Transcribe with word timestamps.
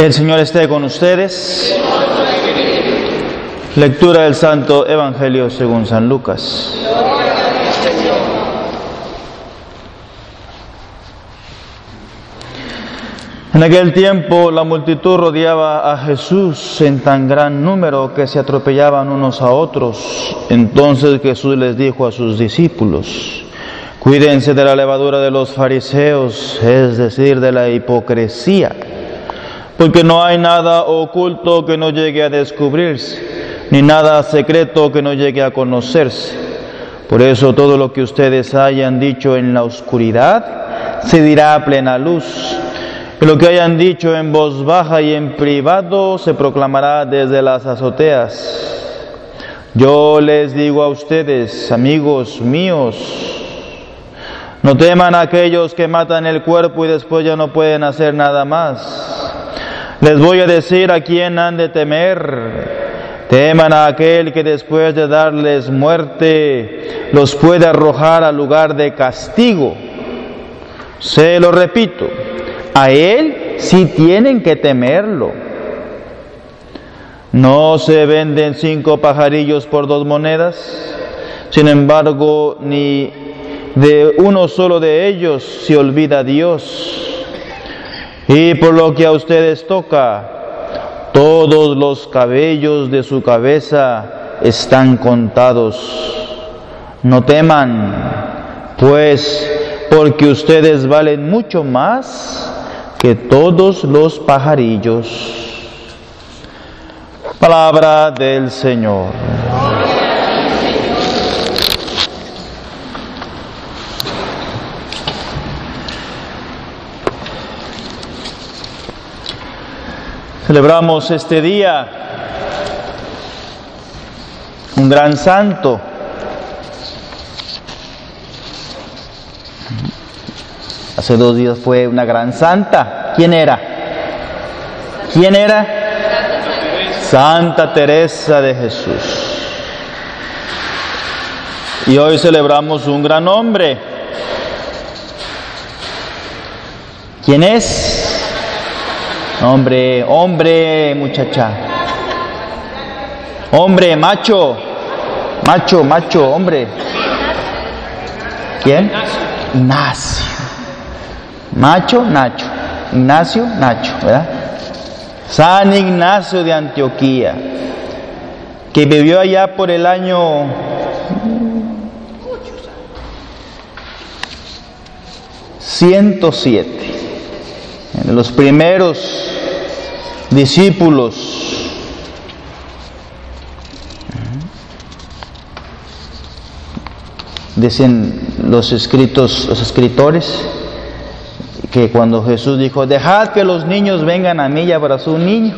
El 0.00 0.14
Señor 0.14 0.38
esté 0.38 0.66
con 0.66 0.82
ustedes. 0.84 1.78
Lectura 3.76 4.22
del 4.22 4.34
Santo 4.34 4.88
Evangelio 4.88 5.50
según 5.50 5.84
San 5.84 6.08
Lucas. 6.08 6.74
En 13.52 13.62
aquel 13.62 13.92
tiempo 13.92 14.50
la 14.50 14.64
multitud 14.64 15.18
rodeaba 15.18 15.92
a 15.92 15.98
Jesús 15.98 16.80
en 16.80 17.00
tan 17.00 17.28
gran 17.28 17.62
número 17.62 18.14
que 18.14 18.26
se 18.26 18.38
atropellaban 18.38 19.10
unos 19.10 19.42
a 19.42 19.50
otros. 19.50 20.34
Entonces 20.48 21.20
Jesús 21.20 21.58
les 21.58 21.76
dijo 21.76 22.06
a 22.06 22.12
sus 22.12 22.38
discípulos, 22.38 23.44
cuídense 23.98 24.54
de 24.54 24.64
la 24.64 24.74
levadura 24.74 25.20
de 25.20 25.30
los 25.30 25.50
fariseos, 25.50 26.58
es 26.62 26.96
decir, 26.96 27.38
de 27.38 27.52
la 27.52 27.68
hipocresía, 27.68 28.74
porque 29.80 30.04
no 30.04 30.22
hay 30.22 30.36
nada 30.36 30.82
oculto 30.82 31.64
que 31.64 31.78
no 31.78 31.88
llegue 31.88 32.22
a 32.22 32.28
descubrirse, 32.28 33.66
ni 33.70 33.80
nada 33.80 34.22
secreto 34.22 34.92
que 34.92 35.00
no 35.00 35.14
llegue 35.14 35.42
a 35.42 35.52
conocerse. 35.52 36.36
Por 37.08 37.22
eso 37.22 37.54
todo 37.54 37.78
lo 37.78 37.90
que 37.90 38.02
ustedes 38.02 38.54
hayan 38.54 39.00
dicho 39.00 39.38
en 39.38 39.54
la 39.54 39.62
oscuridad 39.62 41.00
se 41.04 41.22
dirá 41.22 41.54
a 41.54 41.64
plena 41.64 41.96
luz 41.96 42.26
que 43.18 43.24
lo 43.24 43.38
que 43.38 43.48
hayan 43.48 43.78
dicho 43.78 44.14
en 44.14 44.34
voz 44.34 44.66
baja 44.66 45.00
y 45.00 45.14
en 45.14 45.36
privado 45.36 46.18
se 46.18 46.34
proclamará 46.34 47.06
desde 47.06 47.40
las 47.40 47.64
azoteas. 47.64 49.16
Yo 49.72 50.20
les 50.20 50.52
digo 50.52 50.82
a 50.82 50.88
ustedes, 50.88 51.72
amigos 51.72 52.38
míos, 52.42 52.96
no 54.62 54.76
teman 54.76 55.14
aquellos 55.14 55.72
que 55.72 55.88
matan 55.88 56.26
el 56.26 56.42
cuerpo 56.42 56.84
y 56.84 56.88
después 56.88 57.24
ya 57.24 57.34
no 57.34 57.50
pueden 57.50 57.82
hacer 57.82 58.12
nada 58.12 58.44
más. 58.44 59.29
Les 60.00 60.18
voy 60.18 60.40
a 60.40 60.46
decir 60.46 60.90
a 60.90 61.02
quién 61.02 61.38
han 61.38 61.58
de 61.58 61.68
temer. 61.68 62.88
Teman 63.28 63.72
a 63.72 63.86
aquel 63.86 64.32
que 64.32 64.42
después 64.42 64.94
de 64.94 65.06
darles 65.06 65.68
muerte 65.68 67.10
los 67.12 67.34
puede 67.36 67.66
arrojar 67.66 68.24
al 68.24 68.34
lugar 68.34 68.74
de 68.74 68.94
castigo. 68.94 69.76
Se 70.98 71.38
lo 71.38 71.52
repito, 71.52 72.08
a 72.74 72.90
Él 72.90 73.56
sí 73.58 73.92
tienen 73.94 74.42
que 74.42 74.56
temerlo. 74.56 75.32
No 77.32 77.78
se 77.78 78.06
venden 78.06 78.54
cinco 78.54 78.98
pajarillos 78.98 79.66
por 79.66 79.86
dos 79.86 80.06
monedas, 80.06 80.96
sin 81.50 81.68
embargo, 81.68 82.56
ni 82.60 83.12
de 83.74 84.14
uno 84.16 84.48
solo 84.48 84.80
de 84.80 85.06
ellos 85.06 85.44
se 85.44 85.76
olvida 85.76 86.24
Dios. 86.24 87.19
Y 88.32 88.54
por 88.54 88.74
lo 88.74 88.94
que 88.94 89.04
a 89.04 89.10
ustedes 89.10 89.66
toca, 89.66 91.10
todos 91.12 91.76
los 91.76 92.06
cabellos 92.06 92.88
de 92.88 93.02
su 93.02 93.24
cabeza 93.24 94.38
están 94.40 94.98
contados. 94.98 95.76
No 97.02 97.24
teman, 97.24 97.92
pues, 98.78 99.50
porque 99.90 100.28
ustedes 100.28 100.86
valen 100.86 101.28
mucho 101.28 101.64
más 101.64 102.54
que 103.00 103.16
todos 103.16 103.82
los 103.82 104.20
pajarillos. 104.20 105.08
Palabra 107.40 108.12
del 108.12 108.48
Señor. 108.48 109.06
Celebramos 120.50 121.08
este 121.12 121.40
día 121.40 121.86
un 124.74 124.88
gran 124.88 125.16
santo 125.16 125.80
Hace 130.96 131.16
dos 131.16 131.36
días 131.36 131.56
fue 131.56 131.86
una 131.86 132.04
gran 132.04 132.32
santa. 132.32 133.12
¿Quién 133.14 133.32
era? 133.32 133.60
¿Quién 135.12 135.36
era? 135.36 135.64
Santa 137.00 137.72
Teresa 137.72 138.40
de 138.40 138.52
Jesús. 138.52 139.46
Y 141.86 141.96
hoy 141.96 142.18
celebramos 142.18 142.88
un 142.88 143.04
gran 143.04 143.28
hombre. 143.28 143.78
¿Quién 147.24 147.44
es? 147.44 148.09
Hombre, 149.42 150.04
hombre, 150.04 150.94
muchacha. 150.94 151.50
Hombre, 153.52 153.96
macho. 153.96 154.56
Macho, 155.46 155.82
macho, 155.82 156.30
hombre. 156.30 156.66
¿Quién? 158.62 158.92
Ignacio. 159.54 160.26
Macho, 161.56 162.04
Nacho. 162.04 162.46
Ignacio, 162.92 163.46
Nacho, 163.46 163.92
¿verdad? 164.02 164.26
San 165.28 165.74
Ignacio 165.74 166.44
de 166.44 166.52
Antioquía, 166.52 167.34
que 168.72 168.84
vivió 168.84 169.20
allá 169.20 169.54
por 169.56 169.70
el 169.70 169.86
año 169.86 170.70
...107... 175.60 176.64
de 178.04 178.12
los 178.12 178.30
primeros 178.32 179.29
discípulos 180.30 181.70
dicen 187.56 188.20
los 188.42 188.72
escritos 188.72 189.46
los 189.46 189.60
escritores 189.60 190.46
que 191.70 191.90
cuando 191.90 192.24
Jesús 192.24 192.58
dijo, 192.58 192.86
dejad 192.86 193.28
que 193.28 193.44
los 193.44 193.64
niños 193.64 194.04
vengan 194.04 194.40
a 194.40 194.48
mí 194.48 194.62
y 194.62 194.72
abrazó 194.72 195.12
un 195.12 195.24
niño, 195.24 195.54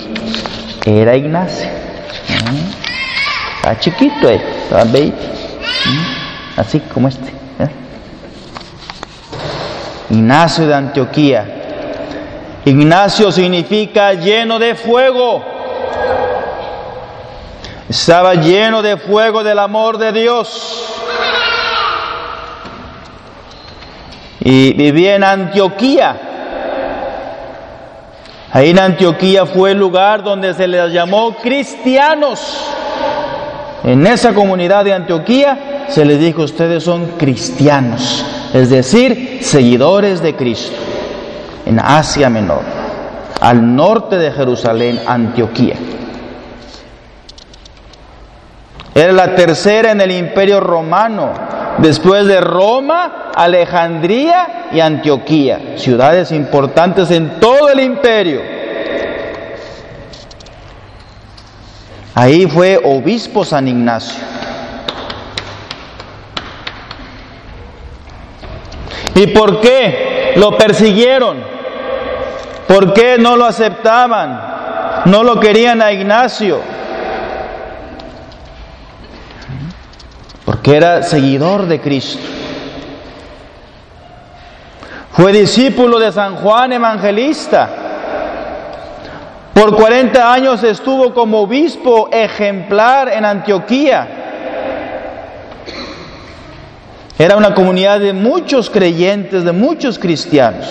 era 0.84 1.16
Ignacio. 1.16 1.68
Está 3.56 3.78
chiquito, 3.78 4.28
eh, 4.28 4.42
está 4.64 4.84
baby. 4.84 5.14
Así 6.56 6.80
como 6.80 7.08
este. 7.08 7.28
¿eh? 7.28 7.68
Ignacio 10.10 10.66
de 10.66 10.74
Antioquía. 10.74 11.61
Ignacio 12.64 13.32
significa 13.32 14.12
lleno 14.14 14.58
de 14.58 14.74
fuego. 14.74 15.44
Estaba 17.88 18.34
lleno 18.34 18.82
de 18.82 18.96
fuego 18.96 19.42
del 19.42 19.58
amor 19.58 19.98
de 19.98 20.12
Dios. 20.12 20.92
y 24.44 24.72
vivía 24.72 25.16
en 25.16 25.24
Antioquía. 25.24 26.16
Ahí 28.50 28.70
en 28.70 28.78
Antioquía 28.78 29.46
fue 29.46 29.70
el 29.70 29.78
lugar 29.78 30.22
donde 30.22 30.52
se 30.54 30.66
les 30.66 30.92
llamó 30.92 31.36
cristianos. 31.36 32.40
En 33.84 34.06
esa 34.06 34.34
comunidad 34.34 34.84
de 34.84 34.92
Antioquía 34.92 35.86
se 35.88 36.04
les 36.04 36.20
dijo, 36.20 36.42
ustedes 36.42 36.84
son 36.84 37.06
cristianos, 37.18 38.24
es 38.52 38.70
decir, 38.70 39.38
seguidores 39.42 40.22
de 40.22 40.36
Cristo, 40.36 40.76
en 41.66 41.80
Asia 41.80 42.28
Menor, 42.28 42.62
al 43.40 43.74
norte 43.74 44.16
de 44.18 44.32
Jerusalén, 44.32 45.00
Antioquía. 45.06 45.76
Era 48.94 49.12
la 49.12 49.34
tercera 49.34 49.90
en 49.90 50.00
el 50.00 50.10
imperio 50.10 50.60
romano, 50.60 51.32
después 51.78 52.26
de 52.26 52.40
Roma, 52.40 53.30
Alejandría 53.34 54.68
y 54.72 54.80
Antioquía, 54.80 55.74
ciudades 55.76 56.30
importantes 56.30 57.10
en 57.10 57.40
todo 57.40 57.70
el 57.70 57.80
imperio. 57.80 58.42
Ahí 62.14 62.46
fue 62.46 62.78
obispo 62.84 63.44
San 63.44 63.66
Ignacio. 63.68 64.22
¿Y 69.14 69.26
por 69.28 69.60
qué 69.60 70.32
lo 70.36 70.56
persiguieron? 70.56 71.51
¿Por 72.72 72.94
qué 72.94 73.18
no 73.18 73.36
lo 73.36 73.44
aceptaban? 73.44 75.02
No 75.04 75.22
lo 75.22 75.38
querían 75.38 75.82
a 75.82 75.92
Ignacio. 75.92 76.62
Porque 80.46 80.78
era 80.78 81.02
seguidor 81.02 81.66
de 81.66 81.82
Cristo. 81.82 82.22
Fue 85.10 85.32
discípulo 85.32 85.98
de 85.98 86.12
San 86.12 86.36
Juan 86.36 86.72
Evangelista. 86.72 87.68
Por 89.52 89.76
40 89.76 90.32
años 90.32 90.64
estuvo 90.64 91.12
como 91.12 91.42
obispo 91.42 92.08
ejemplar 92.10 93.10
en 93.10 93.26
Antioquía. 93.26 94.08
Era 97.18 97.36
una 97.36 97.52
comunidad 97.52 98.00
de 98.00 98.14
muchos 98.14 98.70
creyentes, 98.70 99.44
de 99.44 99.52
muchos 99.52 99.98
cristianos. 99.98 100.66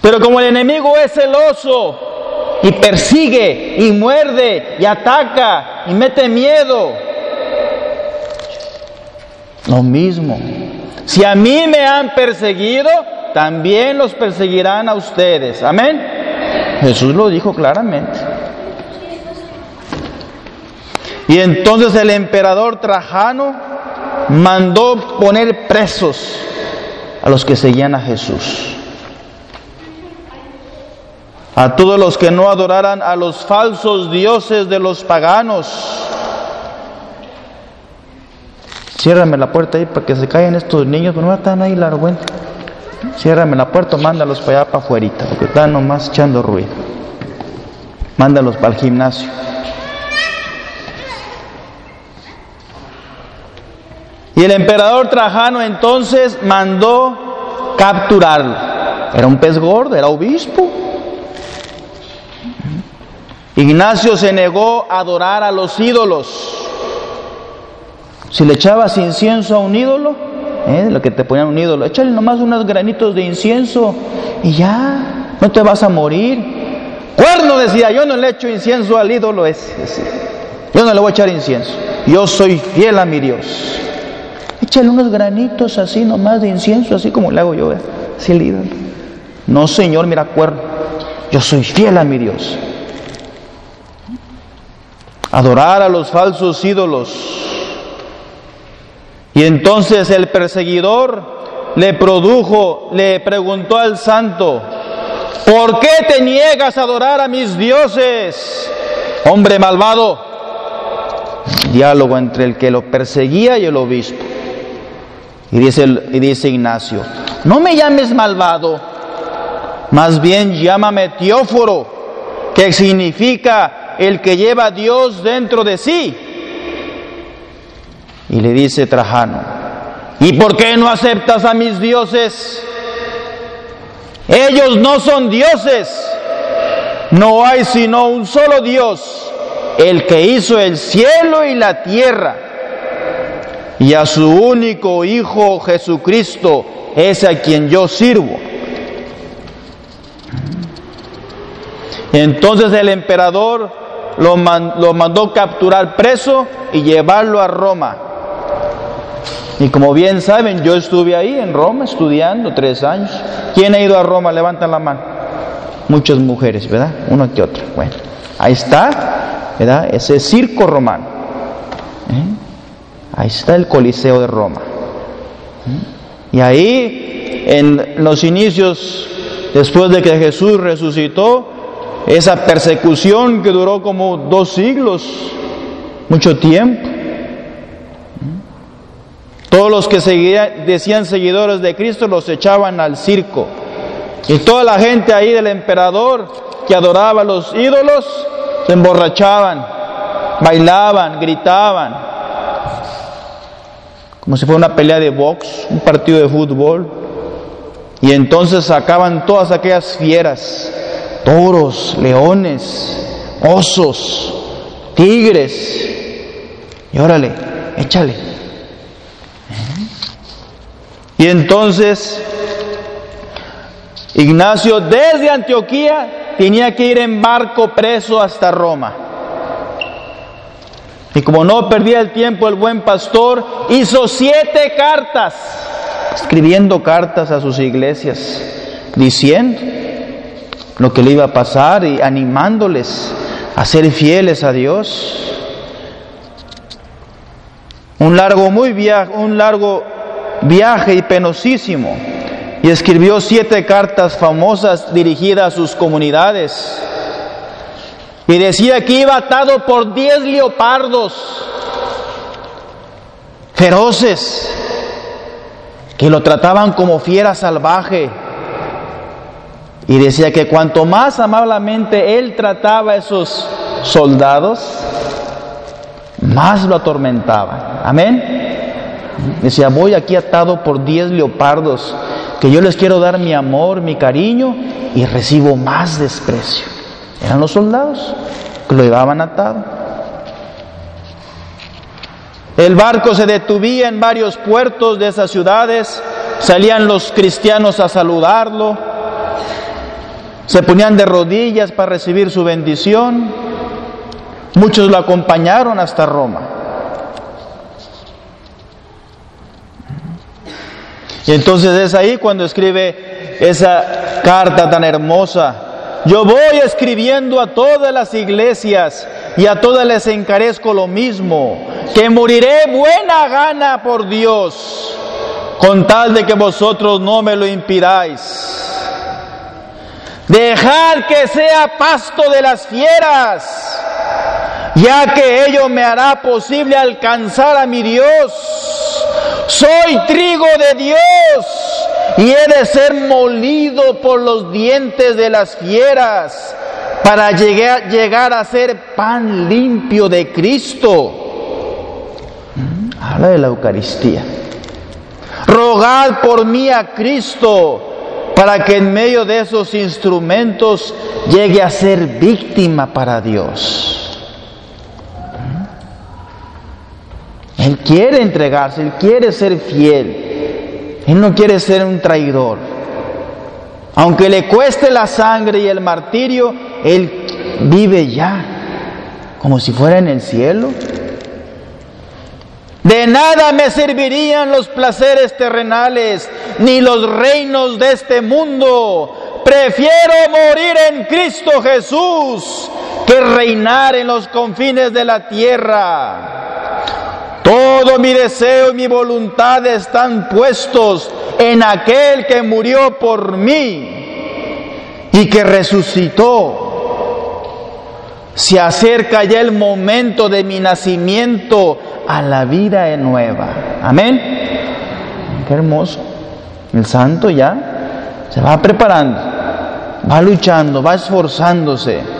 Pero 0.00 0.20
como 0.20 0.40
el 0.40 0.46
enemigo 0.46 0.96
es 0.96 1.12
celoso 1.12 2.58
y 2.62 2.72
persigue 2.72 3.76
y 3.78 3.92
muerde 3.92 4.76
y 4.78 4.84
ataca 4.84 5.84
y 5.86 5.92
mete 5.92 6.28
miedo, 6.28 6.92
lo 9.66 9.82
mismo. 9.82 10.40
Si 11.04 11.24
a 11.24 11.34
mí 11.34 11.64
me 11.68 11.84
han 11.84 12.14
perseguido, 12.14 12.90
también 13.34 13.98
los 13.98 14.14
perseguirán 14.14 14.88
a 14.88 14.94
ustedes. 14.94 15.62
Amén. 15.62 16.00
Jesús 16.80 17.14
lo 17.14 17.28
dijo 17.28 17.54
claramente. 17.54 18.18
Y 21.28 21.38
entonces 21.38 21.94
el 21.94 22.08
emperador 22.08 22.80
Trajano 22.80 23.54
mandó 24.30 25.18
poner 25.18 25.66
presos 25.66 26.40
a 27.22 27.28
los 27.28 27.44
que 27.44 27.56
seguían 27.56 27.94
a 27.94 28.00
Jesús. 28.00 28.77
A 31.58 31.74
todos 31.74 31.98
los 31.98 32.16
que 32.16 32.30
no 32.30 32.48
adoraran 32.48 33.02
a 33.02 33.16
los 33.16 33.38
falsos 33.44 34.12
dioses 34.12 34.68
de 34.68 34.78
los 34.78 35.02
paganos. 35.02 35.66
Ciérrame 38.96 39.36
la 39.36 39.50
puerta 39.50 39.76
ahí 39.76 39.84
para 39.84 40.06
que 40.06 40.14
se 40.14 40.28
caigan 40.28 40.54
estos 40.54 40.86
niños, 40.86 41.16
no 41.16 41.34
están 41.34 41.60
ahí 41.60 41.74
la 41.74 41.86
vergüenza. 41.86 42.24
Ciérrame 43.16 43.56
la 43.56 43.72
puerta, 43.72 43.96
mándalos 43.96 44.40
para 44.40 44.60
allá 44.60 44.70
para 44.70 44.84
afuera, 44.84 45.08
porque 45.28 45.46
están 45.46 45.72
nomás 45.72 46.10
echando 46.10 46.42
ruido. 46.42 46.68
Mándalos 48.18 48.54
para 48.58 48.74
el 48.74 48.80
gimnasio. 48.80 49.28
Y 54.36 54.44
el 54.44 54.52
emperador 54.52 55.08
Trajano 55.08 55.60
entonces 55.60 56.38
mandó 56.40 57.74
capturarlo. 57.76 58.54
Era 59.12 59.26
un 59.26 59.38
pez 59.38 59.58
gordo, 59.58 59.96
era 59.96 60.06
obispo. 60.06 60.87
Ignacio 63.58 64.16
se 64.16 64.32
negó 64.32 64.86
a 64.88 65.00
adorar 65.00 65.42
a 65.42 65.50
los 65.50 65.80
ídolos. 65.80 66.68
Si 68.30 68.44
le 68.44 68.54
echabas 68.54 68.96
incienso 68.98 69.56
a 69.56 69.58
un 69.58 69.74
ídolo, 69.74 70.14
¿eh? 70.68 70.86
lo 70.88 71.02
que 71.02 71.10
te 71.10 71.24
ponían 71.24 71.48
un 71.48 71.58
ídolo, 71.58 71.84
échale 71.84 72.12
nomás 72.12 72.38
unos 72.38 72.64
granitos 72.64 73.16
de 73.16 73.22
incienso 73.22 73.96
y 74.44 74.52
ya, 74.52 75.36
no 75.40 75.50
te 75.50 75.60
vas 75.60 75.82
a 75.82 75.88
morir. 75.88 76.38
Cuerno 77.16 77.58
decía, 77.58 77.90
yo 77.90 78.06
no 78.06 78.16
le 78.16 78.28
echo 78.28 78.48
incienso 78.48 78.96
al 78.96 79.10
ídolo 79.10 79.44
ese, 79.44 79.74
yo 80.72 80.84
no 80.84 80.94
le 80.94 81.00
voy 81.00 81.08
a 81.08 81.10
echar 81.10 81.28
incienso, 81.28 81.72
yo 82.06 82.28
soy 82.28 82.58
fiel 82.58 82.96
a 82.96 83.04
mi 83.04 83.18
Dios. 83.18 83.80
Échale 84.62 84.88
unos 84.88 85.10
granitos 85.10 85.78
así 85.78 86.04
nomás 86.04 86.40
de 86.40 86.48
incienso, 86.48 86.94
así 86.94 87.10
como 87.10 87.32
le 87.32 87.40
hago 87.40 87.54
yo, 87.54 87.72
¿eh? 87.72 87.78
así 88.16 88.30
el 88.30 88.42
ídolo. 88.42 88.70
No, 89.48 89.66
Señor, 89.66 90.06
mira, 90.06 90.26
cuerno, 90.26 90.60
yo 91.32 91.40
soy 91.40 91.64
fiel 91.64 91.98
a 91.98 92.04
mi 92.04 92.18
Dios. 92.18 92.56
Adorar 95.30 95.82
a 95.82 95.88
los 95.88 96.10
falsos 96.10 96.64
ídolos 96.64 97.38
y 99.38 99.44
entonces 99.44 100.10
el 100.10 100.30
perseguidor 100.30 101.22
le 101.76 101.94
produjo, 101.94 102.90
le 102.92 103.20
preguntó 103.20 103.78
al 103.78 103.96
santo, 103.96 104.60
¿por 105.46 105.78
qué 105.78 106.06
te 106.08 106.20
niegas 106.20 106.76
a 106.76 106.82
adorar 106.82 107.20
a 107.20 107.28
mis 107.28 107.56
dioses? 107.56 108.68
Hombre 109.30 109.60
malvado. 109.60 110.26
Diálogo 111.72 112.18
entre 112.18 112.46
el 112.46 112.56
que 112.56 112.68
lo 112.68 112.90
perseguía 112.90 113.58
y 113.58 113.66
el 113.66 113.76
obispo. 113.76 114.24
Y 115.52 115.58
dice, 115.60 115.84
y 115.84 116.18
dice 116.18 116.48
Ignacio, 116.48 117.02
no 117.44 117.60
me 117.60 117.76
llames 117.76 118.12
malvado, 118.12 118.80
más 119.92 120.20
bien 120.20 120.54
llámame 120.54 121.10
Teóforo, 121.10 121.86
que 122.56 122.72
significa 122.72 123.77
el 123.98 124.20
que 124.20 124.36
lleva 124.36 124.66
a 124.66 124.70
Dios 124.70 125.22
dentro 125.22 125.64
de 125.64 125.76
sí. 125.76 126.16
Y 128.30 128.40
le 128.40 128.52
dice 128.52 128.86
Trajano, 128.86 129.40
¿y 130.20 130.34
por 130.34 130.56
qué 130.56 130.76
no 130.76 130.88
aceptas 130.88 131.44
a 131.44 131.54
mis 131.54 131.80
dioses? 131.80 132.62
Ellos 134.28 134.76
no 134.76 135.00
son 135.00 135.30
dioses. 135.30 135.88
No 137.10 137.44
hay 137.44 137.64
sino 137.64 138.08
un 138.08 138.26
solo 138.26 138.60
Dios, 138.60 139.32
el 139.78 140.04
que 140.04 140.20
hizo 140.20 140.58
el 140.58 140.76
cielo 140.76 141.44
y 141.44 141.54
la 141.54 141.82
tierra. 141.82 142.36
Y 143.78 143.94
a 143.94 144.04
su 144.04 144.28
único 144.28 145.04
Hijo 145.04 145.58
Jesucristo 145.60 146.92
es 146.94 147.24
a 147.24 147.40
quien 147.40 147.70
yo 147.70 147.88
sirvo. 147.88 148.38
Entonces 152.12 152.72
el 152.72 152.88
emperador 152.88 153.87
lo, 154.16 154.36
mandó 154.36 155.32
capturar 155.32 155.96
preso 155.96 156.46
y 156.72 156.82
llevarlo 156.82 157.40
a 157.40 157.46
Roma. 157.46 157.96
Y 159.60 159.68
como 159.68 159.92
bien 159.92 160.20
saben, 160.20 160.62
yo 160.62 160.74
estuve 160.76 161.16
ahí 161.16 161.34
en 161.38 161.52
Roma 161.52 161.84
estudiando 161.84 162.54
tres 162.54 162.82
años. 162.84 163.10
¿Quién 163.54 163.74
ha 163.74 163.80
ido 163.80 163.98
a 163.98 164.02
Roma? 164.02 164.32
Levantan 164.32 164.70
la 164.70 164.78
mano. 164.78 165.00
Muchas 165.88 166.18
mujeres, 166.18 166.68
¿verdad? 166.68 166.92
Uno 167.08 167.32
que 167.32 167.42
otra. 167.42 167.64
Bueno, 167.74 167.92
ahí 168.38 168.52
está, 168.52 169.54
¿verdad? 169.58 169.88
Ese 169.92 170.20
circo 170.20 170.66
romano. 170.66 171.04
¿eh? 172.10 172.24
Ahí 173.16 173.26
está 173.26 173.56
el 173.56 173.66
Coliseo 173.66 174.20
de 174.20 174.26
Roma. 174.26 174.60
¿eh? 175.66 176.36
Y 176.36 176.40
ahí, 176.40 177.44
en 177.46 178.04
los 178.04 178.22
inicios, 178.22 179.08
después 179.54 179.90
de 179.90 180.02
que 180.02 180.18
Jesús 180.18 180.58
resucitó, 180.60 181.57
esa 182.08 182.46
persecución 182.46 183.42
que 183.42 183.50
duró 183.50 183.82
como 183.82 184.16
dos 184.16 184.48
siglos, 184.50 185.06
mucho 186.08 186.38
tiempo. 186.38 186.88
Todos 189.50 189.70
los 189.70 189.88
que 189.88 190.00
decían 190.66 191.04
seguidores 191.04 191.60
de 191.60 191.74
Cristo 191.74 192.08
los 192.08 192.28
echaban 192.28 192.80
al 192.80 192.96
circo. 192.96 193.46
Y 194.26 194.38
toda 194.38 194.64
la 194.64 194.78
gente 194.78 195.12
ahí 195.12 195.32
del 195.32 195.46
emperador 195.46 196.28
que 196.66 196.74
adoraba 196.74 197.22
a 197.22 197.24
los 197.24 197.54
ídolos 197.54 198.06
se 198.66 198.72
emborrachaban, 198.72 199.66
bailaban, 200.40 201.20
gritaban. 201.20 201.96
Como 204.20 204.36
si 204.36 204.46
fuera 204.46 204.58
una 204.58 204.76
pelea 204.76 204.98
de 204.98 205.10
box, 205.10 205.66
un 205.70 205.80
partido 205.80 206.20
de 206.20 206.28
fútbol. 206.28 206.90
Y 208.00 208.12
entonces 208.12 208.64
sacaban 208.64 209.26
todas 209.26 209.50
aquellas 209.50 209.96
fieras, 209.96 210.72
toros, 211.24 211.96
leones, 212.00 213.36
osos, 213.42 214.34
tigres. 214.94 215.88
Y 216.92 216.98
órale, 216.98 217.32
échale. 217.76 218.14
Y 221.18 221.26
entonces 221.26 222.22
Ignacio 224.14 224.80
desde 224.80 225.30
Antioquía 225.30 226.34
tenía 226.38 226.74
que 226.74 226.86
ir 226.86 226.98
en 226.98 227.20
barco 227.20 227.74
preso 227.74 228.20
hasta 228.20 228.50
Roma. 228.50 228.94
Y 231.14 231.22
como 231.22 231.44
no 231.44 231.68
perdía 231.68 232.00
el 232.00 232.12
tiempo 232.12 232.48
el 232.48 232.54
buen 232.54 232.82
pastor, 232.82 233.44
hizo 233.70 234.06
siete 234.06 234.74
cartas, 234.76 235.34
escribiendo 236.14 236.82
cartas 236.82 237.30
a 237.30 237.40
sus 237.40 237.58
iglesias, 237.58 238.42
diciendo 238.94 239.60
lo 240.78 240.92
que 240.92 241.02
le 241.02 241.10
iba 241.10 241.24
a 241.24 241.32
pasar 241.32 241.84
y 241.84 242.00
animándoles 242.00 243.12
a 243.54 243.64
ser 243.64 243.90
fieles 243.90 244.44
a 244.44 244.52
Dios. 244.52 245.34
Un 247.98 248.16
largo 248.16 248.50
muy 248.50 248.72
viaje, 248.72 249.12
un 249.12 249.36
largo 249.36 249.84
viaje 250.42 250.94
y 250.94 251.02
penosísimo, 251.02 251.96
y 252.62 252.70
escribió 252.70 253.20
siete 253.20 253.66
cartas 253.66 254.16
famosas 254.16 254.94
dirigidas 254.94 255.52
a 255.52 255.56
sus 255.56 255.74
comunidades. 255.74 256.80
Y 258.28 258.38
decía 258.38 258.84
que 258.84 259.00
iba 259.00 259.16
atado 259.16 259.64
por 259.66 259.94
diez 259.94 260.20
leopardos 260.20 261.14
feroces, 263.54 264.48
que 265.96 266.08
lo 266.08 266.22
trataban 266.22 266.72
como 266.74 267.00
fiera 267.00 267.34
salvaje, 267.34 268.08
Y 269.88 269.98
decía 269.98 270.30
que 270.30 270.48
cuanto 270.48 270.84
más 270.84 271.18
amablemente 271.18 272.18
él 272.18 272.36
trataba 272.36 272.92
a 272.92 272.96
esos 272.96 273.48
soldados, 273.82 274.60
más 276.20 276.64
lo 276.64 276.76
atormentaba. 276.76 277.80
Amén. 277.82 278.38
Decía, 279.40 279.68
voy 279.68 279.94
aquí 279.94 280.14
atado 280.14 280.62
por 280.62 280.84
diez 280.84 281.10
leopardos, 281.10 281.94
que 282.38 282.50
yo 282.50 282.60
les 282.60 282.76
quiero 282.76 283.00
dar 283.00 283.18
mi 283.18 283.32
amor, 283.32 283.80
mi 283.80 283.96
cariño, 283.96 284.54
y 284.94 285.06
recibo 285.06 285.56
más 285.56 285.98
desprecio. 285.98 286.66
Eran 287.24 287.40
los 287.40 287.52
soldados 287.52 288.14
que 288.68 288.74
lo 288.74 288.82
llevaban 288.82 289.22
atado. 289.22 289.64
El 292.58 292.74
barco 292.74 293.14
se 293.14 293.24
detuvía 293.24 293.88
en 293.88 294.00
varios 294.00 294.36
puertos 294.36 294.98
de 294.98 295.08
esas 295.08 295.30
ciudades, 295.30 296.02
salían 296.40 296.86
los 296.86 297.10
cristianos 297.12 297.80
a 297.80 297.88
saludarlo, 297.88 298.76
se 300.48 300.64
ponían 300.64 300.96
de 300.96 301.06
rodillas 301.06 301.70
para 301.70 301.90
recibir 301.90 302.32
su 302.32 302.42
bendición, 302.42 303.32
muchos 304.54 304.90
lo 304.90 304.96
acompañaron 304.96 305.78
hasta 305.78 306.04
Roma. 306.04 306.40
Y 311.24 311.32
entonces 311.32 311.70
es 311.78 311.94
ahí 311.94 312.16
cuando 312.16 312.44
escribe 312.44 313.36
esa 313.38 314.20
carta 314.24 314.68
tan 314.68 314.82
hermosa 314.82 315.68
yo 316.04 316.24
voy 316.24 316.58
escribiendo 316.64 317.40
a 317.40 317.48
todas 317.48 317.92
las 317.92 318.14
iglesias 318.14 319.06
y 319.36 319.46
a 319.46 319.60
todas 319.60 319.86
les 319.86 320.06
encarezco 320.06 320.72
lo 320.72 320.86
mismo, 320.86 321.66
que 321.94 322.08
moriré 322.08 322.66
buena 322.70 323.28
gana 323.28 323.82
por 323.82 324.08
Dios, 324.08 324.96
con 325.58 325.86
tal 325.86 326.14
de 326.14 326.24
que 326.24 326.34
vosotros 326.34 327.00
no 327.00 327.20
me 327.22 327.36
lo 327.36 327.46
impidáis. 327.46 328.47
Dejar 330.28 331.06
que 331.06 331.26
sea 331.26 331.78
pasto 331.78 332.30
de 332.30 332.42
las 332.42 332.66
fieras, 332.66 333.82
ya 334.74 335.14
que 335.14 335.46
ello 335.46 335.70
me 335.70 335.82
hará 335.82 336.20
posible 336.20 336.76
alcanzar 336.76 337.56
a 337.56 337.66
mi 337.66 337.82
Dios. 337.82 338.32
Soy 339.46 339.98
trigo 340.06 340.44
de 340.58 340.84
Dios 340.84 341.46
y 342.18 342.30
he 342.30 342.58
de 342.58 342.66
ser 342.66 342.92
molido 342.92 344.02
por 344.02 344.20
los 344.20 344.52
dientes 344.52 345.16
de 345.16 345.30
las 345.30 345.56
fieras 345.56 346.54
para 347.02 347.30
llegar, 347.32 347.88
llegar 347.88 348.34
a 348.34 348.44
ser 348.44 348.94
pan 348.94 349.48
limpio 349.48 350.10
de 350.10 350.30
Cristo. 350.30 351.14
Habla 353.00 353.28
de 353.28 353.38
la 353.38 353.46
Eucaristía. 353.46 354.22
Rogad 355.46 356.20
por 356.20 356.44
mí 356.44 356.68
a 356.68 356.88
Cristo 356.94 357.97
para 358.38 358.64
que 358.64 358.76
en 358.76 358.92
medio 358.92 359.24
de 359.24 359.40
esos 359.40 359.74
instrumentos 359.74 360.94
llegue 361.28 361.60
a 361.60 361.68
ser 361.70 362.06
víctima 362.20 362.92
para 362.92 363.20
Dios. 363.20 364.16
Él 367.56 367.78
quiere 367.78 368.22
entregarse, 368.22 368.82
Él 368.82 368.92
quiere 369.00 369.32
ser 369.32 369.58
fiel. 369.58 371.00
Él 371.04 371.20
no 371.20 371.34
quiere 371.34 371.58
ser 371.58 371.84
un 371.84 371.98
traidor. 371.98 372.58
Aunque 373.96 374.28
le 374.28 374.46
cueste 374.46 374.88
la 374.88 375.08
sangre 375.08 375.58
y 375.58 375.66
el 375.66 375.80
martirio, 375.80 376.54
Él 376.84 377.26
vive 377.62 378.06
ya, 378.06 379.34
como 379.40 379.58
si 379.58 379.72
fuera 379.72 379.98
en 379.98 380.06
el 380.06 380.20
cielo. 380.20 380.68
De 382.88 383.06
nada 383.06 383.52
me 383.52 383.70
servirían 383.70 384.50
los 384.50 384.66
placeres 384.68 385.36
terrenales, 385.36 386.26
ni 386.58 386.80
los 386.80 387.06
reinos 387.06 387.78
de 387.78 387.92
este 387.92 388.22
mundo. 388.22 389.42
Prefiero 389.44 390.14
morir 390.30 390.74
en 390.90 391.04
Cristo 391.04 391.60
Jesús 391.62 392.70
que 393.06 393.20
reinar 393.20 393.94
en 393.94 394.06
los 394.06 394.26
confines 394.28 394.90
de 394.94 395.04
la 395.04 395.28
tierra. 395.28 396.38
Todo 397.42 397.98
mi 397.98 398.14
deseo 398.14 398.70
y 398.70 398.74
mi 398.74 398.86
voluntad 398.86 399.66
están 399.66 400.30
puestos 400.30 401.10
en 401.38 401.62
aquel 401.62 402.26
que 402.26 402.40
murió 402.42 402.98
por 402.98 403.36
mí 403.36 405.08
y 405.12 405.28
que 405.28 405.44
resucitó. 405.44 406.64
Se 408.34 408.58
acerca 408.58 409.24
ya 409.24 409.40
el 409.40 409.52
momento 409.52 410.30
de 410.30 410.42
mi 410.44 410.58
nacimiento 410.58 411.78
a 412.08 412.22
la 412.22 412.44
vida 412.44 412.96
nueva. 412.96 413.48
Amén. 413.82 414.20
Qué 415.46 415.54
hermoso. 415.54 416.00
El 416.72 416.84
santo 416.84 417.30
ya 417.30 418.26
se 418.28 418.40
va 418.40 418.60
preparando, 418.60 419.20
va 420.10 420.20
luchando, 420.20 420.82
va 420.82 420.94
esforzándose 420.94 422.18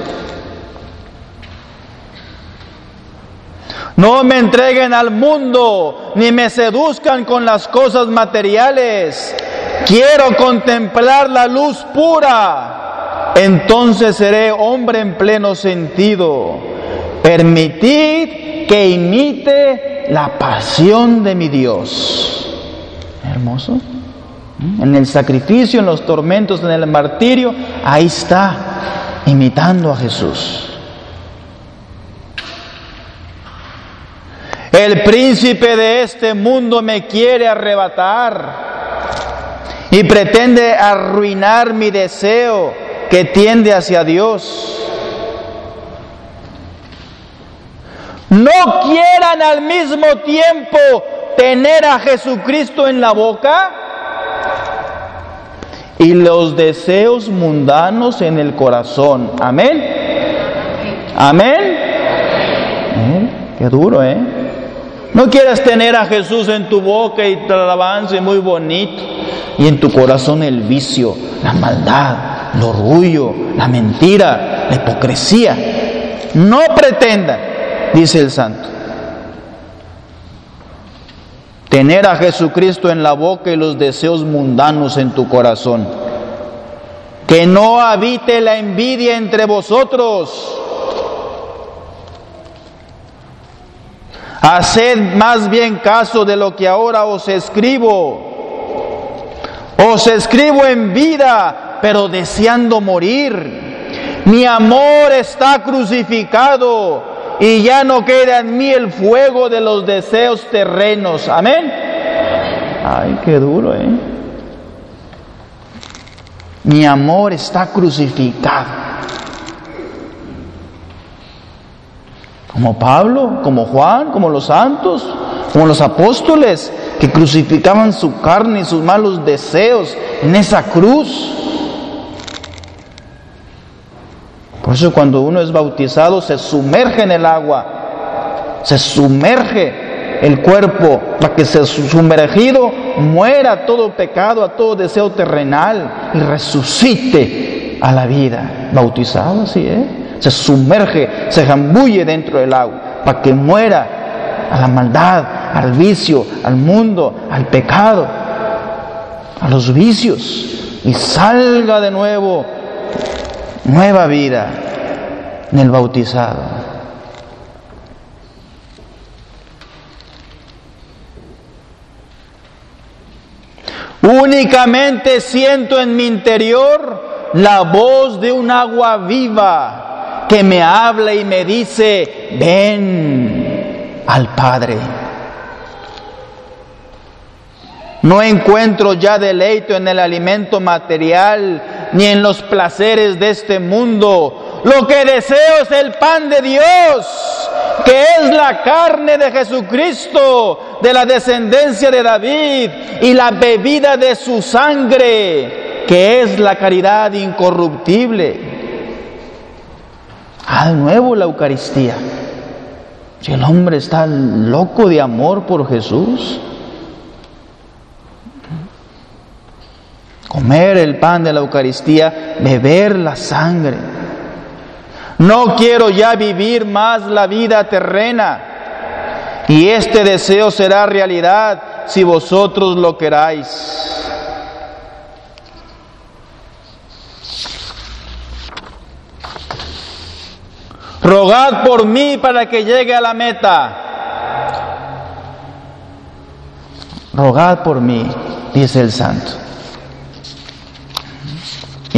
No 3.99 4.23
me 4.23 4.39
entreguen 4.39 4.95
al 4.95 5.11
mundo, 5.11 6.13
ni 6.15 6.31
me 6.31 6.51
seduzcan 6.51 7.25
con 7.25 7.45
las 7.45 7.67
cosas 7.67 8.07
materiales. 8.07 9.35
Quiero 9.85 10.37
contemplar 10.37 11.29
la 11.29 11.49
luz 11.49 11.79
pura. 11.93 13.33
Entonces 13.35 14.15
seré 14.15 14.53
hombre 14.53 15.01
en 15.01 15.19
pleno 15.19 15.57
sentido. 15.57 16.61
Permitid 17.25 18.48
que 18.69 18.91
imite 18.91 20.07
la 20.11 20.39
pasión 20.39 21.25
de 21.25 21.35
mi 21.35 21.49
Dios. 21.49 22.45
Hermoso. 23.25 23.81
En 24.81 24.95
el 24.95 25.07
sacrificio, 25.07 25.81
en 25.81 25.87
los 25.87 26.05
tormentos, 26.05 26.63
en 26.63 26.71
el 26.71 26.87
martirio, 26.87 27.55
ahí 27.85 28.07
está, 28.07 29.23
imitando 29.27 29.91
a 29.93 29.97
Jesús. 29.97 30.69
El 34.73 35.03
príncipe 35.03 35.77
de 35.77 36.03
este 36.03 36.35
mundo 36.35 36.83
me 36.83 37.07
quiere 37.07 37.49
arrebatar 37.49 38.69
y 39.91 40.05
pretende 40.05 40.75
arruinar 40.75 41.73
mi 41.73 41.91
deseo 41.91 42.75
que 43.09 43.25
tiende 43.25 43.73
hacia 43.73 44.05
Dios. 44.05 44.79
No 48.31 48.81
quieran 48.85 49.43
al 49.43 49.63
mismo 49.63 50.07
tiempo 50.25 50.79
tener 51.37 51.85
a 51.85 51.99
Jesucristo 51.99 52.87
en 52.87 53.01
la 53.01 53.13
boca 53.13 53.71
y 55.99 56.13
los 56.13 56.57
deseos 56.57 57.29
mundanos 57.29 58.21
en 58.21 58.39
el 58.39 58.55
corazón. 58.55 59.33
Amén. 59.41 59.83
Amén. 61.17 61.59
¿Eh? 62.97 63.31
Qué 63.59 63.69
duro, 63.69 64.03
¿eh? 64.03 64.17
No 65.15 65.31
quieras 65.31 65.63
tener 65.63 65.97
a 65.97 66.05
Jesús 66.05 66.49
en 66.49 66.69
tu 66.69 66.81
boca 66.81 67.27
y 67.27 67.47
te 67.47 67.53
avance 67.53 68.21
muy 68.21 68.39
bonito 68.39 69.03
y 69.57 69.67
en 69.67 69.81
tu 69.81 69.91
corazón 69.91 70.43
el 70.43 70.61
vicio, 70.61 71.17
la 71.43 71.55
maldad, 71.55 72.17
el 72.55 72.63
orgullo, 72.63 73.35
la 73.57 73.67
mentira, 73.67 74.67
la 74.69 74.77
hipocresía. 74.77 75.57
No 76.35 76.61
pretendan, 76.77 77.41
dice 77.95 78.21
el 78.21 78.31
santo, 78.31 78.69
tener 81.69 82.07
a 82.07 82.17
Jesucristo 82.17 82.91
en 82.91 83.03
la 83.03 83.13
boca 83.13 83.51
y 83.51 83.57
los 83.57 83.79
deseos 83.79 84.25
mundanos 84.25 84.97
en 84.97 85.11
tu 85.11 85.29
corazón. 85.29 85.87
Que 87.27 87.47
no 87.47 87.81
habite 87.81 88.41
la 88.41 88.57
envidia 88.57 89.19
entre 89.19 89.45
vosotros 89.45 90.59
Haced 94.41 95.15
más 95.15 95.51
bien 95.51 95.77
caso 95.77 96.25
de 96.25 96.37
lo 96.37 96.55
que 96.55 96.69
ahora 96.69 97.05
os 97.05 97.29
escribo. 97.29 98.27
Os 99.77 100.07
escribo 100.07 100.65
en 100.65 100.95
vida, 100.95 101.79
pero 101.83 102.09
deseando 102.09 102.81
morir. 102.81 104.23
Mi 104.25 104.45
amor 104.45 105.13
está 105.13 105.63
crucificado 105.63 107.08
y 107.41 107.63
ya 107.63 107.85
no 107.85 108.05
queda 108.05 108.41
en 108.41 108.57
mí 108.57 108.71
el 108.71 108.91
fuego 108.91 109.49
de 109.49 109.61
los 109.61 109.87
deseos 109.87 110.45
terrenos. 110.51 111.29
Amén. 111.29 111.73
Ay, 112.85 113.19
qué 113.25 113.39
duro, 113.39 113.75
¿eh? 113.75 113.89
Mi 116.65 116.85
amor 116.85 117.33
está 117.33 117.67
crucificado. 117.67 118.67
Como 122.53 122.79
Pablo, 122.79 123.41
como 123.43 123.67
Juan, 123.67 124.11
como 124.11 124.29
los 124.29 124.47
santos, 124.47 125.07
como 125.53 125.67
los 125.67 125.81
apóstoles 125.81 126.73
que 126.99 127.11
crucificaban 127.11 127.93
su 127.93 128.21
carne 128.21 128.61
y 128.61 128.65
sus 128.65 128.83
malos 128.83 129.25
deseos 129.25 129.97
en 130.23 130.35
esa 130.35 130.65
cruz. 130.65 131.33
Por 134.69 134.75
eso 134.75 134.93
cuando 134.93 135.23
uno 135.23 135.41
es 135.41 135.51
bautizado 135.51 136.21
se 136.21 136.37
sumerge 136.37 137.03
en 137.03 137.11
el 137.11 137.25
agua, 137.25 138.61
se 138.65 138.77
sumerge 138.77 140.19
el 140.21 140.43
cuerpo 140.43 141.01
para 141.19 141.35
que 141.35 141.47
se 141.47 141.65
sumergido 141.65 142.71
muera 142.99 143.65
todo 143.65 143.97
pecado, 143.97 144.45
a 144.45 144.51
todo 144.51 144.77
deseo 144.77 145.11
terrenal 145.13 146.11
y 146.13 146.19
resucite 146.19 147.79
a 147.81 147.93
la 147.93 148.05
vida. 148.05 148.69
Bautizado, 148.75 149.45
así 149.45 149.67
¿eh? 149.67 149.87
Se 150.19 150.31
sumerge, 150.31 151.31
se 151.31 151.47
jambulle 151.47 152.05
dentro 152.05 152.39
del 152.39 152.53
agua 152.53 152.79
para 153.07 153.23
que 153.23 153.33
muera 153.33 154.49
a 154.53 154.61
la 154.61 154.69
maldad, 154.69 155.25
al 155.55 155.73
vicio, 155.73 156.27
al 156.45 156.57
mundo, 156.57 157.15
al 157.31 157.47
pecado, 157.47 158.07
a 159.41 159.49
los 159.49 159.73
vicios 159.73 160.81
y 160.85 160.93
salga 160.93 161.81
de 161.81 161.91
nuevo 161.91 162.59
nueva 163.69 164.07
vida 164.07 164.51
en 165.53 165.59
el 165.59 165.71
bautizado. 165.71 166.43
Únicamente 174.03 175.21
siento 175.21 175.79
en 175.79 175.95
mi 175.95 176.07
interior 176.07 177.31
la 177.35 177.63
voz 177.63 178.21
de 178.21 178.33
un 178.33 178.51
agua 178.51 178.97
viva 178.97 180.27
que 180.29 180.43
me 180.43 180.63
habla 180.63 181.13
y 181.15 181.25
me 181.25 181.45
dice, 181.45 182.29
ven 182.39 184.03
al 184.07 184.29
Padre. 184.35 184.79
No 188.03 188.23
encuentro 188.23 188.95
ya 188.95 189.19
deleito 189.19 189.75
en 189.75 189.89
el 189.89 189.99
alimento 189.99 190.61
material 190.61 191.78
ni 191.93 192.07
en 192.07 192.23
los 192.23 192.43
placeres 192.43 193.19
de 193.19 193.31
este 193.31 193.59
mundo. 193.59 194.63
Lo 194.65 194.87
que 194.87 195.05
deseo 195.05 195.63
es 195.63 195.71
el 195.71 195.93
pan 195.95 196.29
de 196.29 196.41
Dios, 196.41 197.07
que 197.85 198.03
es 198.21 198.35
la 198.35 198.63
carne 198.63 199.19
de 199.19 199.31
Jesucristo, 199.31 200.79
de 200.83 200.93
la 200.93 201.05
descendencia 201.07 201.91
de 201.91 202.03
David, 202.03 202.71
y 203.03 203.15
la 203.15 203.31
bebida 203.31 203.97
de 203.97 204.15
su 204.17 204.43
sangre, 204.43 205.85
que 205.87 206.23
es 206.23 206.39
la 206.39 206.57
caridad 206.57 207.13
incorruptible. 207.13 208.59
Al 210.47 210.79
nuevo 210.79 211.15
la 211.15 211.25
Eucaristía. 211.25 211.95
Si 213.21 213.33
el 213.33 213.43
hombre 213.43 213.79
está 213.79 214.07
loco 214.07 214.89
de 214.89 215.01
amor 215.01 215.45
por 215.45 215.69
Jesús, 215.69 216.41
comer 220.29 220.77
el 220.77 220.99
pan 220.99 221.25
de 221.25 221.33
la 221.33 221.41
Eucaristía, 221.41 222.37
beber 222.41 222.97
la 222.97 223.17
sangre. 223.17 223.79
No 225.19 225.57
quiero 225.57 225.89
ya 225.91 226.15
vivir 226.15 226.65
más 226.65 227.03
la 227.07 227.27
vida 227.27 227.65
terrena. 227.65 228.45
Y 229.49 229.69
este 229.69 230.05
deseo 230.05 230.51
será 230.51 230.87
realidad 230.87 231.63
si 231.87 232.05
vosotros 232.05 232.77
lo 232.77 232.97
queráis. 232.99 234.05
Rogad 241.03 241.65
por 241.65 241.87
mí 241.87 242.19
para 242.19 242.47
que 242.47 242.65
llegue 242.65 242.95
a 242.95 243.01
la 243.01 243.15
meta. 243.15 243.85
Rogad 247.15 247.63
por 247.63 247.81
mí, 247.81 248.07
dice 248.53 248.83
el 248.83 248.93
santo. 248.93 249.48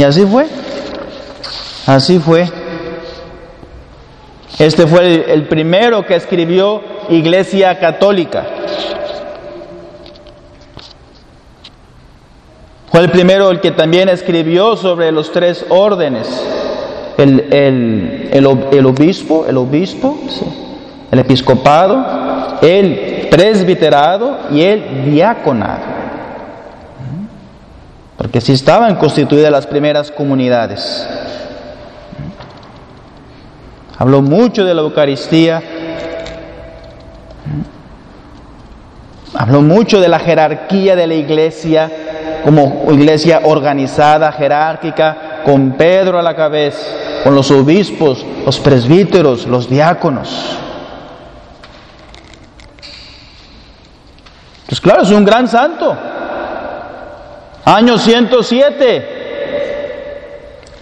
Y 0.01 0.03
así 0.03 0.25
fue. 0.25 0.47
Así 1.85 2.17
fue. 2.17 2.49
Este 4.57 4.87
fue 4.87 5.31
el, 5.31 5.47
primero 5.47 6.03
que 6.07 6.15
escribió 6.15 6.81
Iglesia 7.09 7.77
Católica. 7.77 8.43
Fue 12.89 13.01
el 13.01 13.11
primero 13.11 13.51
el 13.51 13.59
que 13.59 13.69
también 13.69 14.09
escribió 14.09 14.75
sobre 14.75 15.11
los 15.11 15.31
tres 15.31 15.67
órdenes. 15.69 16.27
El, 17.19 17.53
el, 18.31 18.85
obispo, 18.87 19.45
el 19.47 19.57
obispo, 19.57 20.17
el 21.11 21.19
episcopado, 21.19 22.57
el 22.63 23.27
presbiterado 23.29 24.39
y 24.49 24.63
el 24.63 25.05
diaconado 25.05 25.90
porque 28.31 28.39
si 28.39 28.53
estaban 28.53 28.95
constituidas 28.95 29.51
las 29.51 29.67
primeras 29.67 30.09
comunidades. 30.09 31.05
Habló 33.97 34.21
mucho 34.21 34.63
de 34.63 34.73
la 34.73 34.83
Eucaristía, 34.83 35.61
habló 39.33 39.61
mucho 39.61 39.99
de 39.99 40.07
la 40.07 40.17
jerarquía 40.17 40.95
de 40.95 41.07
la 41.07 41.13
iglesia 41.15 41.91
como 42.45 42.85
iglesia 42.93 43.41
organizada, 43.43 44.31
jerárquica, 44.31 45.41
con 45.43 45.73
Pedro 45.73 46.17
a 46.17 46.21
la 46.21 46.33
cabeza, 46.33 46.87
con 47.25 47.35
los 47.35 47.51
obispos, 47.51 48.25
los 48.45 48.61
presbíteros, 48.61 49.45
los 49.45 49.69
diáconos. 49.69 50.57
Pues 54.69 54.79
claro, 54.79 55.01
es 55.01 55.11
un 55.11 55.25
gran 55.25 55.49
santo. 55.49 56.10
Año 57.65 57.97
107. 57.97 59.19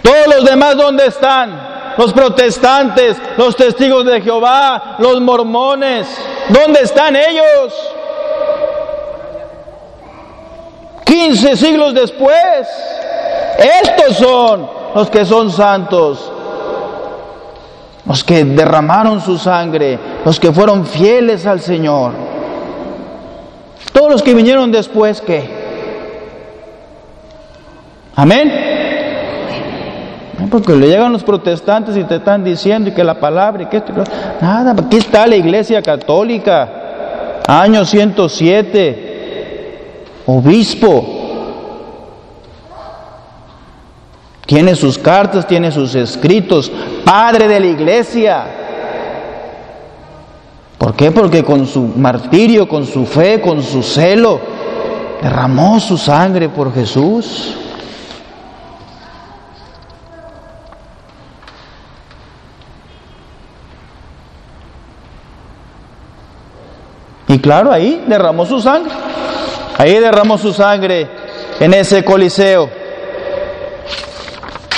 Todos 0.01 0.27
los 0.27 0.45
demás, 0.45 0.77
¿dónde 0.77 1.05
están? 1.07 1.69
Los 1.97 2.13
protestantes, 2.13 3.17
los 3.37 3.55
testigos 3.55 4.05
de 4.05 4.21
Jehová, 4.21 4.95
los 4.99 5.19
mormones, 5.19 6.07
¿dónde 6.47 6.81
están 6.81 7.15
ellos? 7.15 7.73
15 11.03 11.57
siglos 11.57 11.93
después, 11.93 12.67
estos 13.57 14.15
son 14.17 14.69
los 14.95 15.09
que 15.09 15.25
son 15.25 15.51
santos, 15.51 16.31
los 18.05 18.23
que 18.23 18.45
derramaron 18.45 19.19
su 19.19 19.37
sangre, 19.37 19.99
los 20.23 20.39
que 20.39 20.53
fueron 20.53 20.85
fieles 20.85 21.45
al 21.45 21.59
Señor. 21.59 22.13
Todos 23.91 24.09
los 24.09 24.23
que 24.23 24.33
vinieron 24.33 24.71
después, 24.71 25.19
¿qué? 25.19 25.58
Amén. 28.19 28.51
Porque 30.51 30.73
le 30.73 30.87
llegan 30.87 31.13
los 31.13 31.23
protestantes 31.23 31.95
y 31.95 32.03
te 32.03 32.17
están 32.17 32.43
diciendo 32.43 32.93
que 32.93 33.01
la 33.01 33.17
palabra 33.17 33.63
y 33.63 33.67
que 33.67 33.77
esto, 33.77 33.93
nada, 34.41 34.71
aquí 34.71 34.97
está 34.97 35.25
la 35.25 35.37
iglesia 35.37 35.81
católica, 35.81 37.39
año 37.47 37.85
107, 37.85 40.03
obispo, 40.25 41.05
tiene 44.45 44.75
sus 44.75 44.97
cartas, 44.97 45.47
tiene 45.47 45.71
sus 45.71 45.95
escritos, 45.95 46.69
padre 47.05 47.47
de 47.47 47.59
la 47.61 47.67
iglesia. 47.67 48.43
¿Por 50.77 50.93
qué? 50.93 51.11
Porque 51.11 51.41
con 51.41 51.65
su 51.65 51.83
martirio, 51.83 52.67
con 52.67 52.85
su 52.85 53.05
fe, 53.05 53.39
con 53.39 53.63
su 53.63 53.81
celo, 53.81 54.41
derramó 55.21 55.79
su 55.79 55.97
sangre 55.97 56.49
por 56.49 56.73
Jesús. 56.73 57.55
Y 67.29 67.37
claro, 67.37 67.71
ahí 67.71 68.03
derramó 68.07 68.45
su 68.45 68.59
sangre. 68.59 68.91
Ahí 69.77 69.99
derramó 69.99 70.37
su 70.37 70.51
sangre 70.51 71.07
en 71.59 71.73
ese 71.75 72.03
coliseo. 72.03 72.69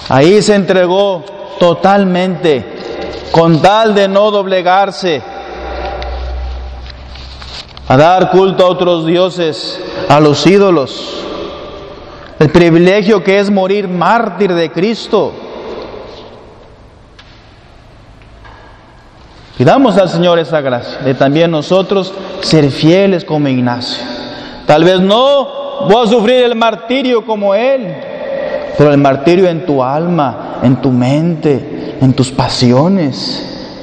Ahí 0.09 0.41
se 0.41 0.55
entregó 0.55 1.23
totalmente 1.57 2.65
con 3.31 3.61
tal 3.61 3.95
de 3.95 4.09
no 4.09 4.29
doblegarse 4.29 5.21
a 7.87 7.97
dar 7.97 8.31
culto 8.31 8.65
a 8.65 8.69
otros 8.69 9.05
dioses, 9.05 9.79
a 10.09 10.19
los 10.19 10.45
ídolos. 10.45 11.23
El 12.37 12.49
privilegio 12.49 13.23
que 13.23 13.39
es 13.39 13.49
morir 13.49 13.87
mártir 13.87 14.53
de 14.53 14.71
Cristo. 14.71 15.33
Pidamos 19.61 19.95
al 19.99 20.09
Señor 20.09 20.39
esa 20.39 20.59
gracia 20.59 20.97
de 21.05 21.13
también 21.13 21.51
nosotros 21.51 22.11
ser 22.39 22.71
fieles 22.71 23.23
como 23.23 23.47
Ignacio. 23.47 24.03
Tal 24.65 24.83
vez 24.83 24.99
no 24.99 25.85
voy 25.87 26.03
a 26.03 26.09
sufrir 26.09 26.45
el 26.45 26.55
martirio 26.55 27.23
como 27.23 27.53
Él, 27.53 27.95
pero 28.75 28.91
el 28.91 28.97
martirio 28.97 29.47
en 29.47 29.63
tu 29.63 29.83
alma, 29.83 30.57
en 30.63 30.77
tu 30.77 30.89
mente, 30.89 31.95
en 32.01 32.11
tus 32.13 32.31
pasiones. 32.31 33.77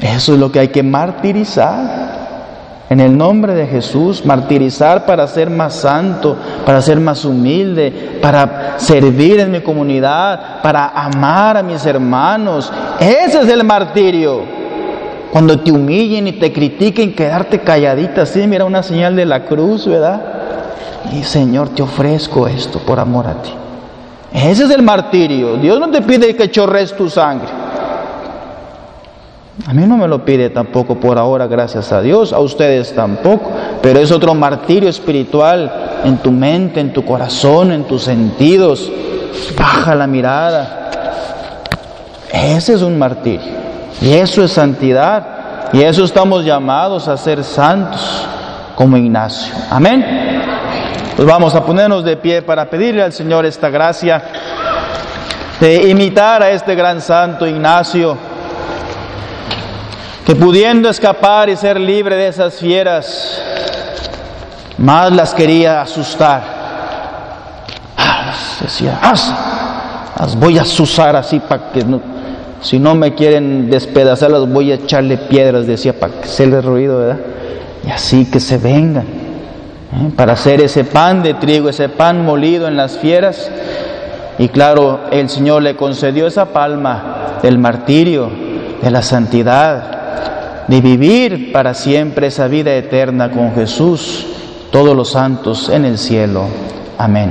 Eso 0.00 0.32
es 0.32 0.40
lo 0.40 0.50
que 0.50 0.60
hay 0.60 0.68
que 0.68 0.82
martirizar. 0.82 2.86
En 2.88 2.98
el 2.98 3.18
nombre 3.18 3.52
de 3.52 3.66
Jesús, 3.66 4.24
martirizar 4.24 5.04
para 5.04 5.26
ser 5.26 5.50
más 5.50 5.74
santo, 5.74 6.38
para 6.64 6.80
ser 6.80 7.00
más 7.00 7.22
humilde, 7.26 8.18
para 8.22 8.76
servir 8.78 9.40
en 9.40 9.50
mi 9.50 9.60
comunidad, 9.60 10.62
para 10.62 10.88
amar 10.88 11.58
a 11.58 11.62
mis 11.62 11.84
hermanos. 11.84 12.72
Ese 12.98 13.42
es 13.42 13.48
el 13.50 13.62
martirio. 13.62 14.55
Cuando 15.32 15.58
te 15.60 15.70
humillen 15.70 16.28
y 16.28 16.32
te 16.32 16.52
critiquen, 16.52 17.14
quedarte 17.14 17.60
calladita 17.60 18.22
así, 18.22 18.46
mira 18.46 18.64
una 18.64 18.82
señal 18.82 19.16
de 19.16 19.26
la 19.26 19.44
cruz, 19.44 19.86
¿verdad? 19.86 20.20
Y 21.12 21.22
Señor, 21.24 21.70
te 21.70 21.82
ofrezco 21.82 22.46
esto 22.46 22.78
por 22.78 22.98
amor 22.98 23.26
a 23.26 23.42
ti. 23.42 23.50
Ese 24.32 24.64
es 24.64 24.70
el 24.70 24.82
martirio. 24.82 25.56
Dios 25.56 25.78
no 25.80 25.90
te 25.90 26.02
pide 26.02 26.34
que 26.36 26.50
chorres 26.50 26.96
tu 26.96 27.08
sangre. 27.08 27.48
A 29.66 29.72
mí 29.72 29.84
no 29.86 29.96
me 29.96 30.06
lo 30.06 30.24
pide 30.24 30.50
tampoco 30.50 30.96
por 30.96 31.18
ahora, 31.18 31.46
gracias 31.46 31.90
a 31.90 32.00
Dios, 32.00 32.32
a 32.32 32.38
ustedes 32.38 32.94
tampoco, 32.94 33.50
pero 33.82 33.98
es 33.98 34.12
otro 34.12 34.34
martirio 34.34 34.88
espiritual 34.88 35.72
en 36.04 36.18
tu 36.18 36.30
mente, 36.30 36.78
en 36.78 36.92
tu 36.92 37.04
corazón, 37.04 37.72
en 37.72 37.84
tus 37.84 38.02
sentidos. 38.02 38.90
Baja 39.58 39.94
la 39.94 40.06
mirada. 40.06 40.90
Ese 42.30 42.74
es 42.74 42.82
un 42.82 42.98
martirio. 42.98 43.65
Y 44.00 44.12
eso 44.12 44.44
es 44.44 44.52
santidad. 44.52 45.72
Y 45.72 45.82
eso 45.82 46.04
estamos 46.04 46.44
llamados 46.44 47.08
a 47.08 47.16
ser 47.16 47.42
santos 47.42 48.26
como 48.74 48.96
Ignacio. 48.96 49.54
Amén. 49.70 50.42
Pues 51.16 51.26
vamos 51.26 51.54
a 51.54 51.64
ponernos 51.64 52.04
de 52.04 52.16
pie 52.16 52.42
para 52.42 52.68
pedirle 52.68 53.02
al 53.02 53.12
Señor 53.12 53.46
esta 53.46 53.70
gracia 53.70 54.22
de 55.58 55.88
imitar 55.88 56.42
a 56.42 56.50
este 56.50 56.74
gran 56.74 57.00
santo 57.00 57.46
Ignacio, 57.46 58.16
que 60.24 60.34
pudiendo 60.34 60.90
escapar 60.90 61.48
y 61.48 61.56
ser 61.56 61.80
libre 61.80 62.16
de 62.16 62.28
esas 62.28 62.56
fieras, 62.56 63.40
más 64.76 65.10
las 65.12 65.32
quería 65.32 65.80
asustar. 65.80 66.42
Ah, 67.96 68.34
decía, 68.60 68.98
las 70.18 70.36
voy 70.36 70.58
a 70.58 70.62
asusar 70.62 71.16
así 71.16 71.40
para 71.40 71.70
que 71.72 71.82
no, 71.84 72.00
si 72.66 72.80
no 72.80 72.96
me 72.96 73.14
quieren 73.14 73.70
despedazar, 73.70 74.28
las 74.32 74.48
voy 74.52 74.72
a 74.72 74.74
echarle 74.74 75.18
piedras, 75.18 75.68
decía, 75.68 76.00
para 76.00 76.20
que 76.20 76.26
se 76.26 76.48
le 76.48 76.60
ruido, 76.60 76.98
¿verdad? 76.98 77.20
Y 77.86 77.90
así 77.90 78.24
que 78.24 78.40
se 78.40 78.58
vengan. 78.58 79.04
¿eh? 79.04 80.10
para 80.16 80.32
hacer 80.32 80.60
ese 80.60 80.82
pan 80.82 81.22
de 81.22 81.34
trigo, 81.34 81.68
ese 81.68 81.88
pan 81.88 82.24
molido 82.24 82.66
en 82.66 82.76
las 82.76 82.98
fieras. 82.98 83.48
Y 84.36 84.48
claro, 84.48 85.02
el 85.12 85.28
Señor 85.28 85.62
le 85.62 85.76
concedió 85.76 86.26
esa 86.26 86.46
palma 86.46 87.38
del 87.40 87.56
martirio, 87.58 88.28
de 88.82 88.90
la 88.90 89.02
santidad, 89.02 90.66
de 90.66 90.80
vivir 90.80 91.52
para 91.52 91.72
siempre 91.72 92.26
esa 92.26 92.48
vida 92.48 92.74
eterna 92.74 93.30
con 93.30 93.54
Jesús, 93.54 94.26
todos 94.72 94.96
los 94.96 95.12
santos 95.12 95.68
en 95.68 95.84
el 95.84 95.98
cielo. 95.98 96.46
Amén. 96.98 97.30